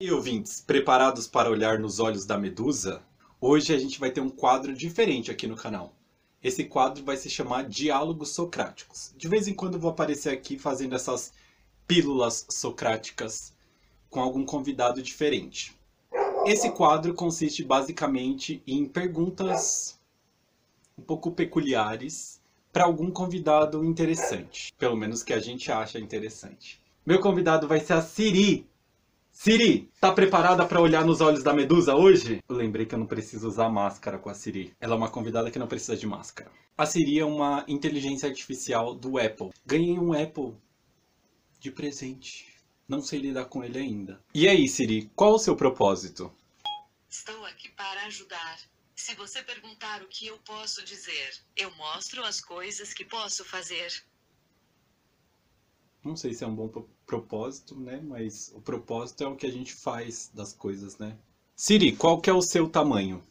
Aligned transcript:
E 0.00 0.10
ouvintes, 0.10 0.60
preparados 0.60 1.28
para 1.28 1.48
olhar 1.48 1.78
nos 1.78 2.00
olhos 2.00 2.26
da 2.26 2.36
medusa? 2.36 3.00
Hoje 3.40 3.72
a 3.72 3.78
gente 3.78 4.00
vai 4.00 4.10
ter 4.10 4.20
um 4.20 4.28
quadro 4.28 4.74
diferente 4.74 5.30
aqui 5.30 5.46
no 5.46 5.54
canal. 5.54 5.94
Esse 6.42 6.64
quadro 6.64 7.04
vai 7.04 7.16
se 7.16 7.30
chamar 7.30 7.68
Diálogos 7.68 8.30
Socráticos. 8.30 9.14
De 9.16 9.28
vez 9.28 9.46
em 9.46 9.54
quando 9.54 9.74
eu 9.74 9.80
vou 9.80 9.92
aparecer 9.92 10.30
aqui 10.30 10.58
fazendo 10.58 10.96
essas 10.96 11.32
pílulas 11.86 12.44
socráticas 12.50 13.54
com 14.10 14.18
algum 14.18 14.44
convidado 14.44 15.00
diferente. 15.00 15.78
Esse 16.44 16.72
quadro 16.72 17.14
consiste 17.14 17.62
basicamente 17.62 18.64
em 18.66 18.86
perguntas 18.86 19.96
um 20.98 21.02
pouco 21.02 21.30
peculiares 21.30 22.42
para 22.72 22.84
algum 22.84 23.12
convidado 23.12 23.84
interessante. 23.84 24.72
Pelo 24.76 24.96
menos 24.96 25.22
que 25.22 25.32
a 25.32 25.38
gente 25.38 25.70
acha 25.70 26.00
interessante. 26.00 26.82
Meu 27.06 27.20
convidado 27.20 27.68
vai 27.68 27.78
ser 27.78 27.92
a 27.92 28.02
Siri. 28.02 28.66
Siri, 29.36 29.90
tá 30.00 30.12
preparada 30.12 30.64
para 30.64 30.80
olhar 30.80 31.04
nos 31.04 31.20
olhos 31.20 31.42
da 31.42 31.52
medusa 31.52 31.92
hoje? 31.96 32.40
Eu 32.48 32.54
lembrei 32.54 32.86
que 32.86 32.94
eu 32.94 32.98
não 33.00 33.06
preciso 33.06 33.48
usar 33.48 33.68
máscara 33.68 34.16
com 34.16 34.30
a 34.30 34.34
Siri. 34.34 34.72
Ela 34.80 34.94
é 34.94 34.96
uma 34.96 35.10
convidada 35.10 35.50
que 35.50 35.58
não 35.58 35.66
precisa 35.66 35.96
de 35.96 36.06
máscara. 36.06 36.50
A 36.78 36.86
Siri 36.86 37.18
é 37.18 37.24
uma 37.24 37.64
inteligência 37.66 38.28
artificial 38.28 38.94
do 38.94 39.18
Apple. 39.18 39.50
Ganhei 39.66 39.98
um 39.98 40.12
Apple 40.12 40.54
de 41.58 41.72
presente. 41.72 42.46
Não 42.88 43.02
sei 43.02 43.18
lidar 43.18 43.46
com 43.46 43.64
ele 43.64 43.76
ainda. 43.76 44.22
E 44.32 44.48
aí, 44.48 44.68
Siri, 44.68 45.10
qual 45.16 45.34
o 45.34 45.38
seu 45.38 45.56
propósito? 45.56 46.32
Estou 47.10 47.44
aqui 47.44 47.68
para 47.70 48.04
ajudar. 48.06 48.60
Se 48.94 49.16
você 49.16 49.42
perguntar 49.42 50.00
o 50.00 50.08
que 50.08 50.28
eu 50.28 50.38
posso 50.38 50.82
dizer, 50.84 51.30
eu 51.56 51.74
mostro 51.74 52.22
as 52.22 52.40
coisas 52.40 52.94
que 52.94 53.04
posso 53.04 53.44
fazer. 53.44 53.92
Não 56.04 56.16
sei 56.16 56.34
se 56.34 56.44
é 56.44 56.46
um 56.46 56.54
bom 56.54 56.68
pro- 56.68 56.88
propósito, 57.06 57.74
né? 57.78 58.00
Mas 58.02 58.52
o 58.54 58.60
propósito 58.60 59.24
é 59.24 59.26
o 59.26 59.36
que 59.36 59.46
a 59.46 59.50
gente 59.50 59.72
faz 59.72 60.30
das 60.34 60.52
coisas, 60.52 60.98
né? 60.98 61.16
Siri, 61.56 61.96
qual 61.96 62.20
que 62.20 62.28
é 62.28 62.32
o 62.32 62.42
seu 62.42 62.68
tamanho? 62.68 63.24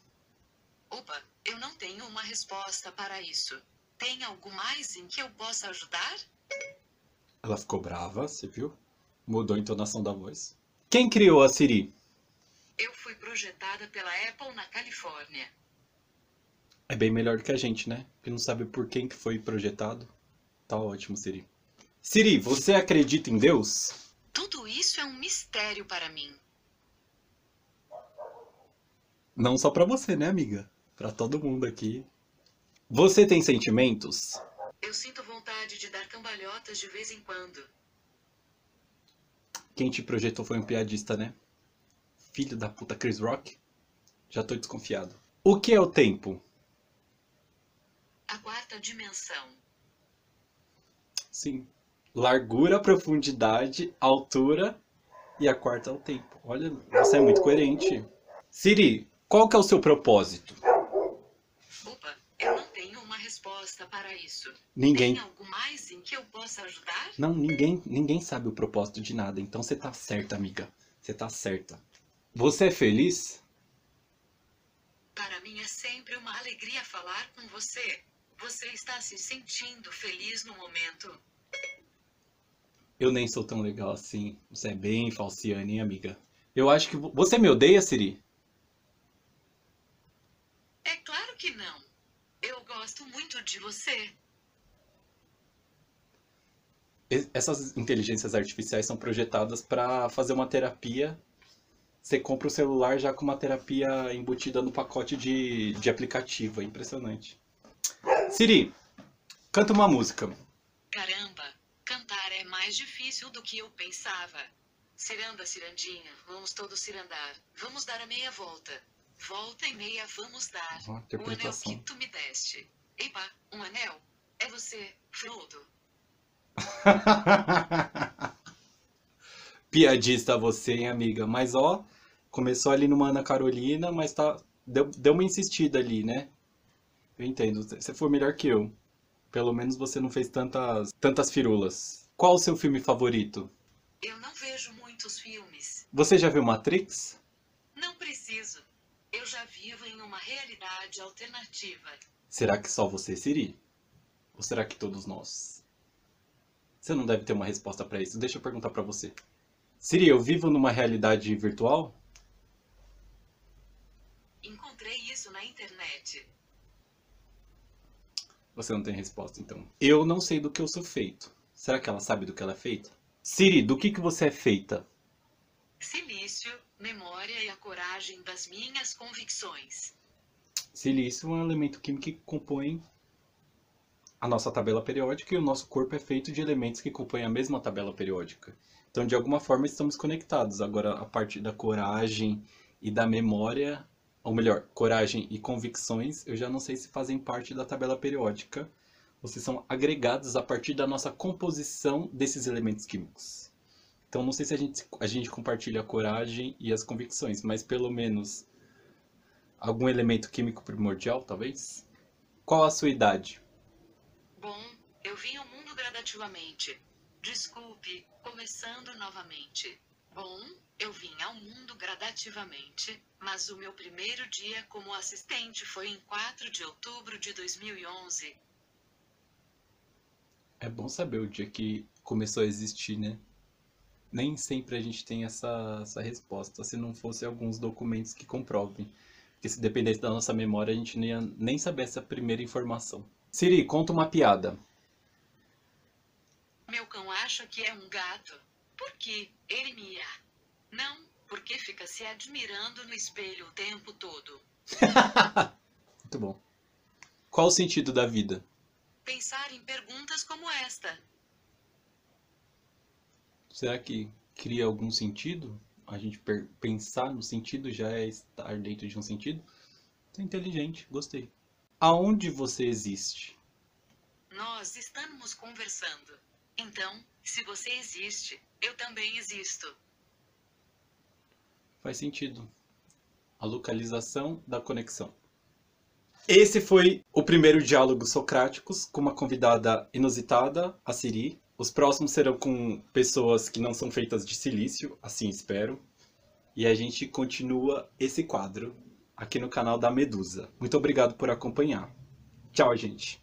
Opa, 0.89 1.22
eu 1.45 1.58
não 1.59 1.73
tenho 1.75 2.06
uma 2.08 2.22
resposta 2.22 2.92
para 2.92 3.22
isso. 3.22 3.62
Tem 3.97 4.23
algo 4.23 4.52
mais 4.52 4.95
em 4.95 5.06
que 5.08 5.22
eu 5.22 5.30
possa 5.31 5.70
ajudar? 5.70 6.16
Ela 7.44 7.58
ficou 7.58 7.80
brava, 7.81 8.28
você 8.28 8.47
viu? 8.47 8.73
Mudou 9.28 9.56
a 9.56 9.59
entonação 9.59 10.02
da 10.02 10.12
voz. 10.12 10.58
Quem 10.90 11.09
criou 11.09 11.44
a 11.44 11.50
Siri? 11.50 11.94
Eu 12.78 12.92
fui 12.94 13.16
projetada 13.16 13.88
pela 13.88 14.09
Apple 14.30 14.53
na 14.56 14.66
Califórnia. 14.66 15.47
É 16.90 16.95
bem 16.95 17.12
melhor 17.12 17.38
do 17.38 17.44
que 17.44 17.52
a 17.52 17.58
gente, 17.58 17.88
né? 17.88 18.06
Que 18.22 18.30
não 18.30 18.38
sabe 18.38 18.66
por 18.66 18.88
quem 18.88 19.08
que 19.08 19.16
foi 19.16 19.38
projetado. 19.40 20.08
Tá 20.67 20.78
ótimo, 20.78 21.16
Siri. 21.16 21.45
Siri, 22.06 22.38
você 22.38 22.73
acredita 22.73 23.30
em 23.30 23.38
Deus? 23.38 24.12
Tudo 24.34 24.68
isso 24.68 25.00
é 25.00 25.06
um 25.06 25.14
mistério 25.14 25.86
para 25.86 26.09
mim. 26.09 26.36
Não 29.34 29.58
só 29.58 29.72
pra 29.72 29.86
você, 29.86 30.14
né, 30.14 30.28
amiga? 30.28 30.70
Pra 30.98 31.14
todo 31.14 31.40
mundo 31.40 31.66
aqui. 31.66 32.06
Você 32.90 33.26
tem 33.26 33.42
sentimentos? 33.42 34.34
Eu 34.81 34.94
sinto 34.94 35.24
vontade 35.24 35.80
de 35.80 35.88
dar 35.88 36.06
cambalhotas 36.09 36.78
de 36.78 36.88
vez 36.88 37.09
em 37.09 37.22
quando. 37.22 37.66
Quem 39.74 39.90
te 39.90 40.04
projetou 40.04 40.44
foi 40.44 40.59
um 40.59 40.66
piadista, 40.66 41.16
né? 41.16 41.34
Filho 42.34 42.58
da 42.58 42.68
puta 42.68 42.96
Chris 42.96 43.20
Rock? 43.20 43.58
Já 44.30 44.44
tô 44.44 44.58
desconfiado. 44.58 45.16
O 45.42 45.58
que 45.58 45.74
é 45.74 45.80
o 45.80 45.88
tempo? 45.90 46.44
A 48.28 48.38
quarta 48.40 48.78
dimensão. 48.78 49.58
Sim. 51.31 51.66
Largura, 52.16 52.80
profundidade, 52.80 53.92
altura 54.00 54.80
e 55.39 55.47
a 55.47 55.56
quarta 55.56 55.89
é 55.89 55.94
o 55.94 55.97
tempo. 55.97 56.39
Olha, 56.44 56.69
você 56.92 57.17
é 57.17 57.19
muito 57.19 57.42
coerente. 57.42 58.06
Siri, 58.52 59.09
qual 59.28 59.50
que 59.50 59.56
é 59.56 59.59
o 59.59 59.64
seu 59.64 59.80
propósito? 59.80 60.56
Opa, 61.86 62.16
eu 62.38 62.56
não 62.56 62.67
tenho 62.67 63.00
uma 63.02 63.17
resposta 63.17 63.88
para 63.88 64.14
isso. 64.14 64.53
Ninguém. 64.75 65.16
Tem 65.16 65.24
algo 65.24 65.44
mais 65.50 65.90
em 65.90 66.01
que 66.01 66.16
eu 66.16 66.24
possa 66.25 66.62
ajudar? 66.62 67.12
Não, 67.18 67.34
ninguém, 67.34 67.81
ninguém 67.84 68.22
sabe 68.22 68.47
o 68.47 68.51
propósito 68.51 69.01
de 69.01 69.16
nada. 69.16 69.41
Então 69.41 69.63
você 69.63 69.75
tá 69.75 69.91
certa, 69.91 70.35
amiga. 70.35 70.72
Você 71.01 71.16
tá 71.16 71.28
certa. 71.30 71.81
Você 72.35 72.68
é 72.68 72.72
feliz? 72.72 73.41
Para 75.16 75.40
mim 75.40 75.59
é 75.59 75.68
sempre 75.68 76.16
uma 76.18 76.38
alegria 76.38 76.84
falar 76.85 77.31
com 77.34 77.47
você. 77.47 78.03
Você 78.38 78.68
está 78.68 79.01
se 79.01 79.18
sentindo 79.18 79.91
feliz 79.91 80.45
no 80.45 80.56
momento? 80.57 81.19
Eu 83.03 83.12
nem 83.12 83.28
sou 83.28 83.44
tão 83.44 83.62
legal 83.62 83.91
assim. 83.91 84.38
Você 84.50 84.69
é 84.69 84.74
bem 84.74 85.12
falciane, 85.12 85.74
hein, 85.74 85.81
amiga? 85.81 86.18
Eu 86.56 86.69
acho 86.69 86.90
que 86.90 86.96
vo- 86.96 87.12
você 87.14 87.38
me 87.38 87.50
odeia, 87.50 87.81
Siri. 87.81 88.24
É 90.86 90.96
claro 90.96 91.36
que 91.36 91.50
não. 91.53 91.81
Eu 92.42 92.63
gosto 92.63 93.06
muito 93.08 93.44
de 93.44 93.59
você. 93.59 94.09
Essas 97.34 97.75
inteligências 97.75 98.34
artificiais 98.34 98.86
são 98.86 98.96
projetadas 98.96 99.62
para 99.62 100.08
fazer 100.08 100.31
uma 100.31 100.47
terapia. 100.47 101.19
Você 102.02 102.18
compra 102.22 102.47
o 102.47 102.52
celular 102.52 102.97
já 102.97 103.12
com 103.12 103.25
uma 103.25 103.36
terapia 103.36 104.13
embutida 104.13 104.62
no 104.62 104.72
pacote 104.72 105.18
de, 105.18 105.74
de 105.74 105.90
aplicativo. 105.90 106.62
É 106.62 106.63
impressionante. 106.63 107.38
Siri, 108.31 108.74
canta 109.52 109.74
uma 109.74 109.90
música. 109.90 110.34
Caramba, 110.90 111.44
cantar 111.86 112.31
é 112.31 112.44
mais 112.46 112.75
difícil 113.03 113.30
do 113.31 113.41
que 113.41 113.58
eu 113.58 113.69
pensava. 113.72 114.40
Ciranda, 114.96 115.46
cirandinha, 115.46 116.12
vamos 116.25 116.53
todos 116.53 116.80
cirandar. 116.80 117.36
Vamos 117.58 117.84
dar 117.84 118.00
a 118.00 118.06
meia 118.06 118.31
volta. 118.31 118.72
Volta 119.28 119.68
e 119.68 119.74
meia 119.74 120.06
vamos 120.16 120.47
dar. 120.47 120.80
O 120.88 121.30
anel 121.30 121.52
que 121.52 121.75
tu 121.78 121.96
me 121.96 122.08
deste. 122.08 122.69
Epa, 122.97 123.22
um 123.52 123.62
anel? 123.62 124.02
É 124.40 124.47
você, 124.47 124.94
Frodo. 125.12 125.68
Piadista 129.69 130.38
você, 130.38 130.74
hein, 130.74 130.88
amiga? 130.90 131.28
Mas 131.28 131.56
ó, 131.56 131.86
começou 132.31 132.72
ali 132.72 132.88
numa 132.88 133.09
Ana 133.09 133.24
Carolina, 133.24 133.92
mas 133.92 134.13
tá. 134.13 134.42
Deu, 134.66 134.86
deu 134.92 135.12
uma 135.12 135.25
insistida 135.25 135.80
ali, 135.80 136.06
né? 136.06 136.30
Eu 137.18 137.25
entendo. 137.25 137.63
Você 137.63 137.94
foi 137.94 138.09
melhor 138.09 138.34
que 138.36 138.47
eu. 138.47 138.72
Pelo 139.31 139.52
menos 139.52 139.75
você 139.75 140.00
não 140.00 140.09
fez 140.09 140.30
tantas, 140.30 140.92
tantas 141.02 141.31
firulas. 141.31 142.03
Qual 142.16 142.35
o 142.35 142.40
seu 142.40 142.56
filme 142.56 142.79
favorito? 142.79 143.50
Eu 144.01 144.18
não 144.19 144.34
vejo 144.34 144.74
muitos 144.74 145.19
filmes. 145.19 145.88
Você 145.91 146.18
já 146.18 146.29
viu 146.29 146.44
Matrix? 146.44 147.19
Não 147.75 147.96
preciso. 147.96 148.63
Eu 149.12 149.25
já 149.25 149.44
vivo 149.46 149.85
em 149.85 150.01
uma 150.01 150.18
realidade 150.18 151.01
alternativa. 151.01 151.90
Será 152.29 152.57
que 152.57 152.69
só 152.69 152.88
você, 152.88 153.16
Siri? 153.16 153.59
Ou 154.35 154.44
será 154.44 154.66
que 154.66 154.75
todos 154.75 155.06
nós? 155.06 155.63
Você 156.79 156.94
não 156.94 157.06
deve 157.06 157.24
ter 157.24 157.34
uma 157.34 157.46
resposta 157.46 157.85
pra 157.85 158.01
isso. 158.01 158.19
Deixa 158.19 158.38
eu 158.38 158.41
perguntar 158.41 158.69
pra 158.69 158.81
você. 158.81 159.13
Siri, 159.80 160.07
eu 160.07 160.19
vivo 160.19 160.50
numa 160.50 160.72
realidade 160.72 161.34
virtual? 161.35 161.95
Encontrei 164.44 164.97
isso 165.12 165.31
na 165.31 165.44
internet. 165.44 166.28
Você 168.56 168.74
não 168.74 168.84
tem 168.84 168.94
resposta, 168.94 169.40
então. 169.40 169.68
Eu 169.80 170.06
não 170.06 170.19
sei 170.22 170.40
do 170.40 170.51
que 170.51 170.62
eu 170.62 170.68
sou 170.68 170.84
feito. 170.84 171.31
Será 171.63 171.79
que 171.79 171.90
ela 171.90 172.01
sabe 172.01 172.25
do 172.25 172.34
que 172.34 172.44
ela 172.44 172.51
é 172.51 172.57
feita? 172.57 172.91
Siri, 173.22 173.62
do 173.62 173.78
que, 173.78 173.90
que 173.90 174.01
você 174.01 174.25
é 174.25 174.31
feita? 174.31 174.85
Silício, 175.79 176.51
memória 176.78 177.41
e 177.41 177.47
a 177.47 177.56
coragem 177.56 178.22
das 178.22 178.47
minhas 178.47 178.94
convicções. 178.94 179.96
Silício 180.74 181.29
é 181.29 181.31
um 181.31 181.41
elemento 181.41 181.79
químico 181.79 182.03
que 182.03 182.19
compõe 182.25 182.84
a 184.19 184.28
nossa 184.28 184.51
tabela 184.51 184.84
periódica 184.84 185.34
e 185.34 185.38
o 185.38 185.41
nosso 185.41 185.66
corpo 185.68 185.96
é 185.96 186.00
feito 186.00 186.34
de 186.34 186.41
elementos 186.41 186.81
que 186.81 186.91
compõem 186.91 187.24
a 187.24 187.29
mesma 187.29 187.62
tabela 187.62 187.94
periódica. 187.94 188.53
Então, 188.91 189.07
de 189.07 189.16
alguma 189.16 189.40
forma, 189.40 189.66
estamos 189.66 189.95
conectados. 189.95 190.59
Agora, 190.59 190.95
a 190.95 191.06
parte 191.06 191.40
da 191.40 191.53
coragem 191.53 192.44
e 192.81 192.92
da 192.92 193.07
memória, 193.07 193.88
ou 194.21 194.36
melhor, 194.36 194.68
coragem 194.74 195.30
e 195.30 195.39
convicções, 195.39 196.27
eu 196.27 196.36
já 196.36 196.50
não 196.50 196.60
sei 196.60 196.75
se 196.75 196.89
fazem 196.89 197.18
parte 197.18 197.54
da 197.54 197.63
tabela 197.63 197.98
periódica 197.98 198.69
se 199.28 199.40
são 199.40 199.66
agregados 199.70 200.36
a 200.36 200.42
partir 200.42 200.74
da 200.74 200.86
nossa 200.86 201.12
composição 201.12 202.10
desses 202.12 202.48
elementos 202.48 202.86
químicos. 202.86 203.52
Então, 204.10 204.24
não 204.24 204.31
sei 204.31 204.46
se 204.46 204.54
a 204.54 204.58
gente, 204.58 204.86
a 205.00 205.08
gente 205.08 205.30
compartilha 205.30 205.81
a 205.81 205.84
coragem 205.84 206.56
e 206.60 206.72
as 206.72 206.84
convicções, 206.84 207.42
mas 207.42 207.64
pelo 207.64 207.90
menos 207.90 208.46
algum 209.58 209.90
elemento 209.90 210.30
químico 210.30 210.62
primordial, 210.64 211.24
talvez? 211.24 211.88
Qual 212.46 212.64
a 212.64 212.70
sua 212.70 212.90
idade? 212.90 213.42
Bom, 214.40 214.62
eu 215.04 215.16
vim 215.16 215.38
ao 215.38 215.48
mundo 215.48 215.74
gradativamente. 215.74 216.80
Desculpe, 217.22 218.06
começando 218.22 218.94
novamente. 218.96 219.81
Bom, 220.14 220.38
eu 220.78 220.92
vim 220.92 221.16
ao 221.22 221.34
mundo 221.34 221.74
gradativamente, 221.75 223.02
mas 223.20 223.50
o 223.50 223.56
meu 223.56 223.72
primeiro 223.74 224.30
dia 224.30 224.62
como 224.64 224.94
assistente 224.94 225.66
foi 225.66 225.88
em 225.88 226.00
4 226.02 226.52
de 226.52 226.64
outubro 226.66 227.18
de 227.18 227.34
2011. 227.34 228.36
É 230.63 230.69
bom 230.69 230.88
saber 230.88 231.19
o 231.19 231.27
dia 231.27 231.45
que 231.45 231.86
começou 232.01 232.42
a 232.42 232.45
existir, 232.45 232.98
né? 232.98 233.19
Nem 234.10 234.38
sempre 234.38 234.77
a 234.77 234.81
gente 234.81 235.04
tem 235.04 235.25
essa, 235.25 235.80
essa 235.81 236.01
resposta, 236.01 236.63
se 236.63 236.77
não 236.77 236.94
fosse 236.94 237.25
alguns 237.25 237.60
documentos 237.60 238.13
que 238.13 238.25
comprovem. 238.25 238.89
Porque 239.33 239.50
se 239.50 239.60
dependesse 239.60 240.00
da 240.00 240.10
nossa 240.10 240.31
memória, 240.31 240.74
a 240.74 240.77
gente 240.77 240.98
não 240.98 241.06
ia 241.06 241.19
nem 241.19 241.57
saber 241.57 241.83
essa 241.83 242.01
primeira 242.01 242.42
informação. 242.42 243.06
Siri, 243.30 243.65
conta 243.65 243.92
uma 243.92 244.07
piada. 244.07 244.57
Meu 246.71 246.88
cão 246.88 247.12
acha 247.12 247.45
que 247.45 247.62
é 247.62 247.74
um 247.74 247.89
gato. 247.89 248.39
Por 248.77 248.89
que 248.94 249.30
ele 249.50 249.74
mia? 249.74 250.07
Não, 250.71 250.98
porque 251.27 251.60
fica 251.60 251.86
se 251.86 252.06
admirando 252.06 252.88
no 252.88 252.94
espelho 252.94 253.45
o 253.48 253.51
tempo 253.51 253.92
todo. 253.92 254.39
Muito 256.06 256.19
bom. 256.19 256.42
Qual 257.30 257.48
o 257.48 257.51
sentido 257.51 257.92
da 257.92 258.06
vida? 258.06 258.42
Pensar 259.03 259.51
em 259.51 259.61
perguntas 259.61 260.23
como 260.23 260.50
esta. 260.50 260.97
Será 263.51 263.77
que 263.77 264.09
cria 264.35 264.65
algum 264.65 264.89
sentido? 264.89 265.59
A 265.85 265.97
gente 265.97 266.19
pensar 266.59 267.13
no 267.13 267.21
sentido 267.21 267.69
já 267.69 267.91
é 267.91 268.07
estar 268.07 268.57
dentro 268.59 268.88
de 268.88 268.97
um 268.97 269.01
sentido? 269.01 269.44
É 270.17 270.21
inteligente, 270.21 270.88
gostei. 270.89 271.31
Aonde 271.79 272.29
você 272.29 272.65
existe? 272.65 273.38
Nós 274.31 274.75
estamos 274.75 275.33
conversando. 275.33 276.17
Então, 276.57 277.03
se 277.23 277.44
você 277.44 277.71
existe, 277.71 278.41
eu 278.61 278.75
também 278.75 279.17
existo. 279.17 279.75
Faz 281.81 281.97
sentido. 281.97 282.50
A 283.38 283.45
localização 283.45 284.41
da 284.47 284.61
conexão. 284.61 285.13
Esse 286.28 286.62
foi 286.62 287.04
o 287.12 287.22
primeiro 287.22 287.62
diálogo 287.62 288.06
Socráticos 288.06 288.86
com 288.86 289.02
uma 289.02 289.14
convidada 289.14 289.90
inusitada, 289.94 290.74
a 290.86 290.94
Siri. 290.94 291.38
Os 291.58 291.70
próximos 291.70 292.12
serão 292.12 292.38
com 292.38 292.81
pessoas 292.94 293.50
que 293.50 293.60
não 293.60 293.74
são 293.74 293.92
feitas 293.92 294.25
de 294.25 294.34
silício, 294.34 294.98
assim 295.02 295.28
espero. 295.28 295.81
E 296.56 296.66
a 296.66 296.74
gente 296.74 297.08
continua 297.08 297.90
esse 298.00 298.24
quadro 298.24 298.74
aqui 299.18 299.38
no 299.38 299.50
canal 299.50 299.78
da 299.78 299.92
Medusa. 299.92 300.50
Muito 300.58 300.78
obrigado 300.78 301.16
por 301.16 301.30
acompanhar. 301.30 301.94
Tchau, 302.54 302.74
gente. 302.78 303.12